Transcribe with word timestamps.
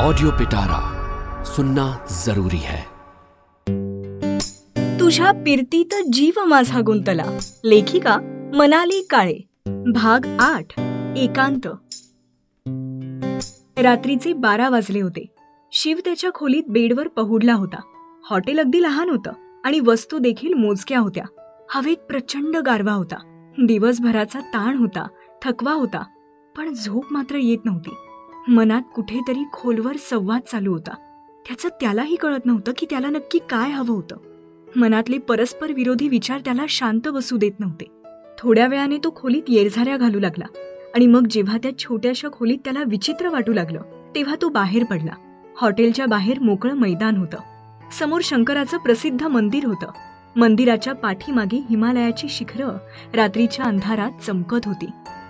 Audio 0.00 0.30
पिटारा 0.30 1.04
सुनना 1.44 1.96
जरूरी 2.26 2.60
है। 2.60 2.82
तुझ्या 5.00 5.32
पिरतीत 5.32 5.94
जीव 6.12 6.44
माझा 6.44 6.80
गुंतला. 6.86 7.38
लेखिका 7.64 8.16
मनाली 8.56 9.06
काळे. 9.10 9.36
भाग 9.66 10.26
आठ 10.40 10.80
एकांत. 11.16 11.66
रात्रीचे 13.78 14.32
बारा 14.32 14.68
वाजले 14.68 15.00
होते. 15.00 15.26
शिव 15.72 15.96
त्याच्या 16.04 16.30
खोलीत 16.34 16.62
बेडवर 16.68 17.08
पहुडला 17.08 17.54
होता. 17.54 17.80
हॉटेल 18.30 18.58
अगदी 18.58 18.82
लहान 18.82 19.10
होतं 19.10 19.32
आणि 19.64 19.80
वस्तू 19.80 20.18
देखील 20.18 20.54
मोजक्या 20.54 20.98
होत्या. 20.98 21.24
हवेत 21.70 21.96
प्रचंड 21.96 22.56
गारवा 22.56 22.92
होता. 22.92 23.50
दिवसभराचा 23.66 24.40
ताण 24.40 24.76
होता 24.76 25.08
थकवा 25.44 25.72
होता 25.72 26.04
पण 26.56 26.72
झोप 26.72 27.04
मात्र 27.10 27.36
येत 27.36 27.58
नव्हती. 27.64 27.94
मनात 28.48 28.82
कुठेतरी 28.94 29.44
खोलवर 29.52 29.96
संवाद 30.10 30.40
चालू 30.52 30.72
होता. 30.72 30.94
त्याचं 31.46 31.68
त्यालाही 31.68 32.16
कळत 32.16 32.46
नव्हतं 32.46 32.72
की 32.78 32.86
त्याला 32.90 33.08
नक्की 33.08 33.38
काय 33.50 33.70
हवं 33.70 33.94
होतं. 33.94 34.16
मनातले 34.76 35.18
परस्पर 35.18 35.72
विरोधी 35.72 36.08
विचार 36.08 36.40
त्याला 36.40 36.64
शांत 36.68 37.08
बसू 37.08 37.36
देत 37.36 37.60
नव्हते. 37.60 37.84
थोड्या 38.38 38.66
वेळाने 38.66 38.96
तो 38.96 39.12
खोलीत 39.16 39.42
येरझाऱ्या 39.48 39.96
घालू 39.96 40.20
लागला 40.20 40.44
आणि 40.94 41.06
मग 41.06 41.26
जेव्हा 41.26 41.58
त्या 41.58 41.78
छोट्याशा 41.78 42.28
खोलीत 42.32 42.58
त्याला 42.64 42.82
विचित्र 42.86 43.28
वाटू 43.28 43.52
लागलं 43.52 43.82
तेव्हा 44.14 44.34
तो 44.42 44.48
बाहेर 44.48 44.84
पडला. 44.84 45.12
हॉटेलच्या 45.60 46.06
बाहेर 46.06 46.38
मोकळं 46.38 46.74
मैदान 46.74 47.16
होतं. 47.16 47.36
समोर 47.98 48.20
शंकराचं 48.24 48.78
प्रसिद्ध 48.78 49.22
मंदिर 49.22 49.64
होतं. 49.64 49.90
मंदिराच्या 50.36 50.92
पाठीमागे 50.92 51.56
हिमालयाची 51.70 52.28
शिखरं 52.30 52.68
रात्रीच्या 53.14 53.64
अंधारात 53.64 54.22
चमकत 54.22 54.60
होती. 54.64 54.86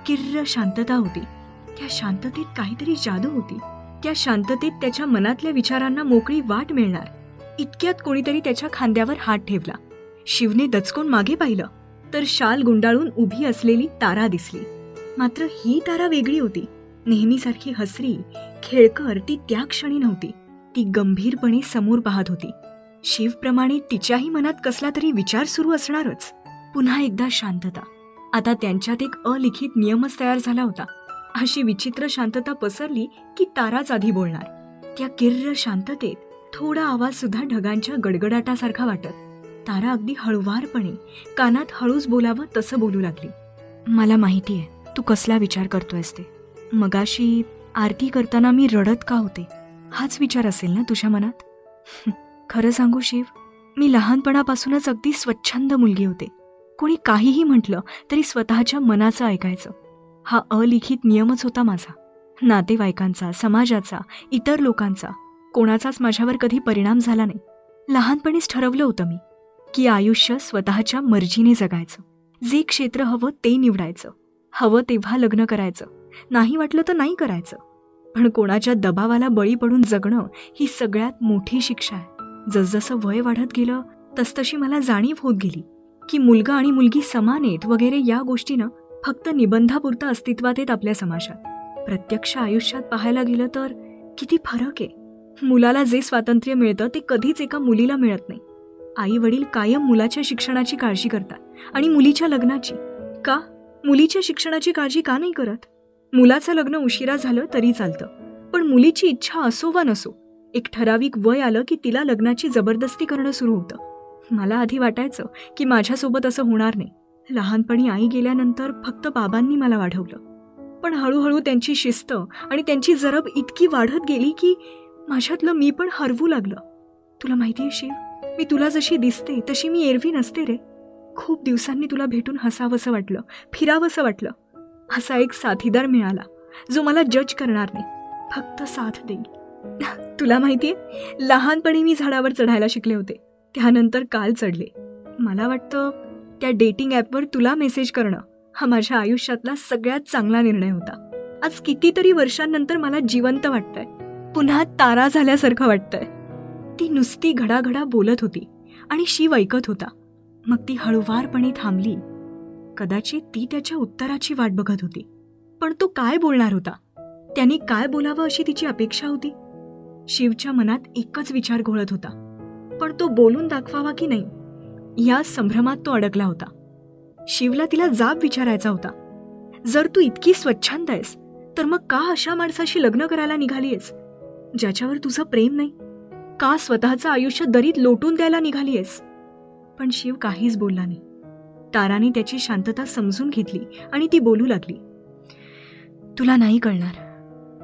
किर्र 0.07 0.43
शांतता 0.47 0.95
होती. 0.95 1.21
त्या 1.79 1.87
शांततेत 1.91 2.45
काहीतरी 2.57 2.95
जादू 2.97 3.31
होती. 3.31 3.59
त्या 4.03 4.13
शांततेत 4.17 4.71
त्याच्या 4.71 5.07
मनातल्या 5.07 5.53
विचारांना 5.53 6.03
मोकळी 6.03 6.41
वाट 6.41 6.73
मिळणार. 6.73 7.07
इतक्यात 7.59 7.95
कोणीतरी 8.05 8.41
त्याच्या 8.41 8.69
खांद्यावर 8.73 9.15
हात 9.21 9.39
ठेवला. 9.39 9.75
शिवने 10.27 10.67
दचकून 10.67 11.09
मागे 11.09 11.35
पाहिलं 11.35 11.67
तर 12.13 12.23
शाल 12.27 12.63
गुंडाळून 12.63 13.11
उभी 13.17 13.45
असलेली 13.45 13.87
तारा 13.87 14.27
दिसली. 14.27 14.61
मात्र 15.19 15.43
ही 15.45 15.81
तारा 15.87 16.07
वेगळी 16.07 16.39
होती. 16.39 16.65
नेहमीसारखी 17.07 17.73
हसरी 17.79 18.17
खेळकर 18.63 19.19
ती 19.19 19.37
त्या 19.37 19.65
क्षणी 19.65 19.99
नव्हती. 19.99 20.31
ती 20.77 20.85
गंभीरपणे 20.85 21.61
समोर 21.63 22.01
पाहत 22.01 22.25
होती. 22.29 22.51
शिवप्रमाणे 23.05 23.79
तिच्याही 23.79 24.29
मनात 24.29 24.55
कसला 24.65 24.91
तरी 24.97 25.13
विचार 25.13 25.47
सुरू 25.47 25.73
असणारच. 25.73 26.33
पुन्हा 26.75 27.03
एकदा 27.03 27.29
शांतता. 27.31 27.81
आता 28.33 28.53
त्यांच्यात 28.53 29.03
एक 29.03 29.27
अलिखित 29.27 29.69
नियमच 29.77 30.21
तयार 30.21 30.39
झाला 30.39 30.63
होता. 30.63 30.85
अशी 31.35 31.63
विचित्र 31.63 32.07
शांतता 32.11 32.53
पसरली 32.53 33.07
की 33.39 33.45
ताराच 33.57 33.91
आधी 33.91 34.11
बोलणार. 34.11 34.45
त्या 34.99 35.09
किर्र 35.09 35.53
शांततेत 35.57 36.15
थोडा 36.55 36.85
आवाज 36.85 37.15
सुद्धा 37.15 37.43
ढगांच्या 37.43 37.95
गडगडाटासारखा 38.05 38.87
वाटत. 38.87 39.17
तारा 39.69 39.91
अगदी 39.91 40.15
हळुवारपणे 40.19 40.91
कानात 41.37 41.67
हळूच 41.73 42.09
बोलावं 42.09 42.45
तसं 42.57 42.79
बोलू 42.79 43.01
लागली. 43.01 43.29
मला 43.89 44.17
माहिती 44.17 44.59
आहे 44.59 44.97
तू 44.97 45.03
कसला 45.03 45.37
विचार 45.37 45.67
करतोयस 45.67 46.13
ते. 46.13 46.23
मगाशी 46.73 47.43
आरती 47.75 48.09
करताना 48.09 48.51
मी 48.51 48.67
रडत 48.67 49.05
का 49.09 49.17
होते? 49.17 49.47
हाच 49.93 50.17
विचार 50.21 50.47
असेल 50.47 50.71
ना 50.71 50.83
तुझ्या 50.89 51.11
मनात? 51.11 51.43
खरं 52.51 52.71
सांगू 52.71 53.01
शिव 53.01 53.23
मी 53.77 53.93
लहानपणापासूनच 53.93 54.89
अगदी 54.89 55.13
स्वच्छंद 55.13 55.73
मुलगी 55.73 56.05
होते. 56.05 56.27
कोणी 56.79 56.97
काहीही 57.05 57.45
म्हटलं 57.45 57.81
तरी 58.11 58.23
स्वतःच्या 58.23 58.81
मनाचं 58.81 59.25
ऐकायचं. 59.25 59.71
हा 60.27 60.41
अलिखित 60.51 60.97
नियमच 61.05 61.45
होता 61.45 61.63
माझा. 61.63 61.93
नातेवाईकांचा 62.43 63.33
समाजाचा 63.33 63.99
इतर 64.33 64.59
लोकांचा. 64.59 65.09
कोणाचाच 65.55 65.97
माझ्यावर 66.01 66.37
कधी 66.37 66.59
परिणाम 66.59 66.99
झाला 66.99 67.25
नाही. 67.25 67.39
लहानपणीच 67.89 68.49
ठरवलं 68.53 68.85
होतं 68.85 69.05
मी 69.05 69.17
की 69.75 69.87
आयुष्य 69.87 70.37
स्वतःच्या 70.41 71.01
मर्जीने 71.01 71.55
जगायचं. 71.55 72.03
जे 72.51 72.63
क्षेत्र 72.63 73.03
हवं 73.03 73.31
ते 73.45 73.57
निवडायचं. 73.57 74.11
हवं 74.53 74.83
तेव्हा 74.89 75.17
लग्न 75.17 75.45
करायचं. 75.45 75.87
नाही 76.31 76.57
वाटलं 76.57 76.83
तर 76.89 76.93
नाही 76.93 77.15
करायचं. 77.15 77.57
पण 78.17 78.29
कोणाच्या 78.31 78.75
दबावाला 78.75 79.29
बळी 79.29 79.55
पडून 79.55 79.83
जगणं 79.83 80.27
ही 80.61 80.67
सगळ्यात 80.67 81.23
मोठी 81.23 81.61
शिक्षा 81.61 81.97
आहे. 81.97 82.23
जसजसं 82.55 82.97
वय 83.05 83.21
वाढत 83.21 83.53
गेलं 83.57 83.83
तसतशी 84.19 84.57
मला 84.57 84.79
जाणीव 84.79 85.15
होत 85.23 85.35
गेली 85.43 85.63
की 86.09 86.19
मुलगा 86.19 86.55
आणि 86.55 86.71
मुलगी 86.71 87.01
समान 87.01 87.45
आहेत 87.45 87.67
वगैरे 87.67 88.01
या 88.07 88.23
गोष्टीनं 88.23 88.69
फक्त 89.07 89.29
निबंधापुरतं 89.35 90.07
अस्तित्वात 90.07 90.55
आहेत 90.59 90.71
आपल्या 90.71 90.95
समाजात. 90.95 91.37
प्रत्यक्ष 91.85 92.37
आयुष्यात 92.37 92.83
पाहायला 92.83 93.23
गेलं 93.23 93.47
तर 93.47 93.73
किती 94.19 94.37
फरक 94.45 94.73
आहे. 94.81 94.89
मुलाला 95.43 95.85
जे 95.85 96.03
स्वातंत्र्य 96.03 96.55
मिळतं 96.55 96.89
ते 96.89 97.01
कधीच 97.09 97.41
एका 97.41 97.59
मुलीला 97.59 97.97
मिळत 97.97 98.29
नाही. 98.29 98.41
आई 98.97 99.19
वडील 99.19 99.45
कायम 99.45 99.81
मुलाच्या 99.81 100.23
शिक्षणाची 100.27 100.77
काळजी 100.77 101.09
करतात 101.09 101.39
आणि 101.75 101.89
मुलीच्या 101.89 102.29
लग्नाची. 102.29 102.75
का? 103.25 103.41
मुलीच्या 103.85 104.21
शिक्षणाची 104.25 104.73
काळजी 104.73 105.01
का 105.01 105.19
नाही 105.19 105.33
करत? 105.33 105.67
मुलाचं 106.13 106.53
लग्न 106.53 106.75
उशिरा 106.75 107.17
झालं 107.17 107.45
तरी 107.55 107.73
चालतं. 107.73 108.07
पण 108.51 108.67
मुलीची 108.67 109.07
इच्छा 109.07 109.41
असो 109.41 109.71
वा 109.75 109.83
नसो 109.83 110.11
एक 110.55 110.67
ठराविक 110.73 111.19
वय 111.19 111.41
आलं 111.41 111.63
की 111.69 111.77
तिला 111.85 112.05
लग्नाची 112.05 112.49
जबरदस्ती 112.49 113.05
करणं 113.05 113.31
सुरू 113.31 113.55
होतं. 113.55 113.77
मला 114.31 114.57
आधी 114.57 114.79
वाटायचं 114.79 115.25
की 115.57 115.65
माझ्यासोबत 115.65 116.27
असं 116.27 116.43
होणार 116.43 116.77
नाही. 116.77 116.91
लहानपणी 117.31 117.89
आई 117.89 118.07
गेल्यानंतर 118.07 118.71
फक्त 118.87 119.09
बाबांनी 119.09 119.57
मला 119.57 119.79
वाढवलं. 119.79 120.17
पण 120.81 120.95
हळूहळू 120.95 121.39
त्यांची 121.39 121.75
शिस्त 121.75 122.13
आणि 122.51 122.63
त्यांची 122.63 122.95
जरब 122.95 123.27
इतकी 123.37 123.67
वाढत 123.67 124.05
गेली 124.09 124.31
की 124.31 124.55
माझ्यातलं 125.09 125.53
मी 125.53 125.71
पण 125.71 125.89
हरवू 125.93 126.27
लागलं. 126.27 126.57
तुला 127.23 127.35
माहिती 127.35 127.63
आहे 127.63 127.71
शिव 127.73 127.91
मी 128.39 128.45
तुला 128.45 128.69
जशी 128.69 128.97
दिसते 128.97 129.39
तशी 129.51 129.69
मी 129.69 129.83
एरवी 129.85 130.11
नसते 130.11 130.45
रे. 130.45 130.57
खूप 131.17 131.43
दिवसांनी 131.43 131.87
तुला 131.91 132.07
भेटून 132.07 132.37
हसावंसं 132.41 132.93
वाटलं 132.93 133.21
फिरावंसं 133.53 134.03
वाटलं. 134.03 134.31
असा 134.99 135.17
एक 135.17 135.33
साथीदार 135.33 135.87
मिळाला 135.87 136.23
जो 136.71 136.83
मला 136.83 137.03
जज 137.03 137.35
करणार 137.35 137.69
नाही 137.75 137.85
फक्त 138.33 138.63
साथ 138.63 139.05
देईल. 139.05 139.23
तुला 140.21 140.39
माहितीये 140.39 140.75
लहानपणी 141.21 141.83
मी 141.83 141.95
झाडावर 141.99 142.33
चढायला 142.33 142.67
शिकले 142.71 142.95
होते 142.95 143.17
त्यानंतर 143.55 144.05
काल 144.13 144.33
चढले. 144.33 144.67
मला 145.19 145.49
वाटतं 145.49 145.91
त्या 146.41 146.51
डेटिंग 146.51 146.93
ॲपवर 146.93 147.25
तुला 147.25 147.55
मेसेज 147.55 147.91
करणं 147.91 148.19
हा 148.57 148.67
माझ्या 148.67 148.99
आयुष्यातला 148.99 149.55
सगळ्यात 149.57 150.01
चांगला 150.01 150.43
निर्णय 150.43 150.71
होता. 150.71 151.07
आज 151.45 151.61
कितीतरी 151.61 152.13
वर्षांनंतर 152.13 152.77
मला 152.77 152.99
जिवंत 153.09 153.47
वाटतंय. 153.47 153.85
पुन्हा 154.35 154.65
तारा 154.65 155.09
झाल्यासारखं 155.09 155.67
वाटतंय. 155.67 156.05
ती 156.81 156.89
नुसती 156.89 157.33
घडाघडा 157.33 157.85
बोलत 157.85 158.17
होती 158.21 158.49
आणि 158.91 159.05
शिव 159.07 159.35
ऐकत 159.35 159.67
होता. 159.67 159.87
मग 160.47 160.57
ती 160.57 160.77
हळुवारपणे 160.79 161.51
थांबली. 161.57 161.95
कदाचित 162.77 163.23
ती 163.23 163.47
त्याच्या 163.51 163.79
उत्तराची 163.79 164.35
वाट 164.35 164.51
बघत 164.53 164.77
होती. 164.83 165.07
पण 165.61 165.73
तो 165.81 165.87
काय 165.87 166.17
बोलणार 166.17 166.53
होता? 166.53 166.73
त्यांनी 167.37 167.57
काय 167.57 167.87
बोलावं 167.87 168.25
अशी 168.25 168.43
तिची 168.47 168.67
अपेक्षा 168.67 169.07
होती? 169.07 169.33
शिवच्या 170.09 170.53
मनात 170.53 170.79
एकच 170.97 171.33
विचार 171.33 171.63
घोळत 171.63 171.87
होता. 171.91 172.27
पण 172.81 172.93
तो 173.01 173.09
बोलून 173.09 173.49
दाखवावा 173.49 173.93
की 173.99 174.07
नाही? 174.07 174.25
या 175.07 175.23
संभ्रमात 175.25 175.77
तो 175.87 175.93
अडकला 175.93 176.25
होता. 176.25 176.45
शिवला 177.29 177.65
तिला 177.73 177.87
जाब 177.87 178.19
विचारायचा 178.23 178.71
होता. 178.71 178.89
जर 179.67 179.87
तू 179.87 180.01
इतकी 180.01 180.35
स्वच्छंद 180.35 180.91
आहेस 180.91 181.17
तर 181.59 181.65
मग 181.65 181.79
का 181.91 182.11
अशा 182.11 182.35
माणसाशी 182.35 182.83
लग्न 182.83 183.07
करायला 183.07 183.37
निघालीयस? 183.37 183.93
ज्याच्यावर 184.59 184.97
तुझं 184.97 185.23
प्रेम 185.23 185.57
नाही. 185.57 185.71
का 186.41 186.57
स्वतःचं 186.59 187.11
आयुष्य 187.11 187.45
दरीत 187.45 187.73
लोटून 187.77 188.15
द्यायला 188.15 188.41
निघालीयस? 188.41 189.01
पण 189.79 189.89
शिव 189.93 190.15
काहीच 190.15 190.57
बोलला 190.57 190.87
नाही. 190.87 191.01
ताराने 191.75 192.09
त्याची 192.09 192.39
शांतता 192.39 192.85
समजून 192.85 193.31
घेतली 193.31 193.61
आणि 193.93 194.09
ती 194.13 194.19
बोलू 194.19 194.47
लागली. 194.47 194.75
तुला 196.19 196.37
नाही 196.37 196.59
कळणार. 196.59 197.11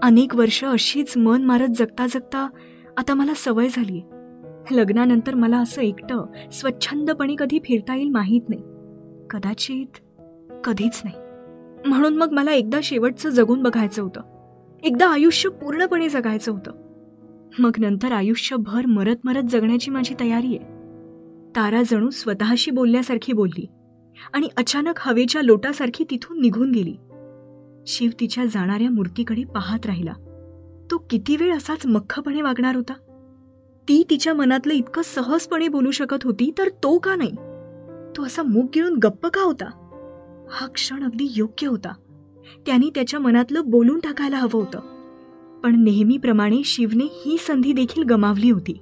अनेक 0.03 0.37
वर्ष 0.37 0.65
अशीच 0.65 1.17
मन 1.17 1.43
मारत 1.43 1.69
जगता 1.77 2.07
जगता 2.07 2.49
आता 2.97 3.15
मला 3.15 3.33
सवय 3.37 3.69
झालीय. 3.69 4.16
लग्नानंतर 4.71 5.35
मला 5.35 5.59
असं 5.59 5.83
एकटं 5.83 6.27
स्वच्छंदपणे 6.53 7.35
कधी 7.39 7.59
फिरता 7.59 7.95
येईल 7.97 8.09
माहीत 8.09 8.41
नाही. 8.49 8.63
कदाचित 9.31 9.99
कधीच 10.65 11.03
नाही. 11.05 11.17
म्हणून 11.89 12.17
मग 12.17 12.33
मला 12.33 12.53
एकदा 12.53 12.81
शेवटचं 12.83 13.29
जगून 13.29 13.63
बघायचं 13.63 14.03
होतं. 14.03 14.21
एकदा 14.83 15.07
आयुष्य 15.07 15.51
पूर्णपणे 15.51 16.09
जगायचं 16.09 16.53
होतं. 16.53 16.73
मग 17.59 17.71
नंतर 17.79 18.13
आयुष्यभर 18.13 18.87
मरत 18.87 19.17
मरत 19.25 19.43
जगण्याची 19.43 19.91
माझी 19.91 20.15
तयारी 20.21 20.47
आहे. 20.47 20.77
तारा 21.57 21.83
जणू 21.83 22.11
स्वतःशी 22.11 22.71
बोलल्यासारखी 22.71 23.33
बोलली 23.33 23.67
आणि 24.33 24.49
अचानक 24.57 24.95
हवेच्या 24.99 25.43
लोटासारखी 25.43 26.05
तिथून 26.11 26.41
निघून 26.41 26.71
गेली. 26.71 26.97
शिव 27.87 28.11
तिच्या 28.21 28.45
जाणाऱ्या 28.45 28.91
मूर्तीकडे 28.91 29.45
पाहत 29.45 29.87
राहिला. 29.87 30.13
तो 30.91 31.07
किती 31.11 31.37
वेळ 31.37 31.57
असाच 31.57 31.87
मख्खपणे 31.87 32.43
वागणार 32.43 32.77
होता? 32.77 32.93
ती 33.89 34.05
तिच्या 34.11 34.35
मनातलं 34.35 34.75
इतकं 34.75 35.03
सहजपणे 35.03 35.69
बोलू 35.69 35.91
शकत 35.91 36.25
होती 36.25 36.53
तर 36.59 36.69
तो 36.69 36.99
का 36.99 37.17
नाही? 37.17 37.33
तो 38.17 38.25
असा 38.25 38.43
मूग 38.43 38.67
गिळून 38.75 38.97
गप्प 38.97 39.27
का 39.27 39.43
होता? 39.43 39.65
हा 40.51 40.67
क्षण 40.67 41.05
अगदी 41.05 41.29
योग्य 41.37 41.67
होता. 41.67 41.93
त्यांनी 42.67 42.91
त्याच्या 42.95 43.21
मनातलं 43.21 43.61
बोलून 43.65 43.99
टाकायला 43.99 44.37
हवं 44.37 44.61
होतं. 44.61 44.81
पण 45.61 45.85
नेहमीप्रमाणे 45.85 46.63
शिवने 46.65 47.05
ही 47.05 47.37
संधी 47.39 47.73
देखील 47.73 48.03
गमावली 48.03 48.51
होती. 48.51 48.79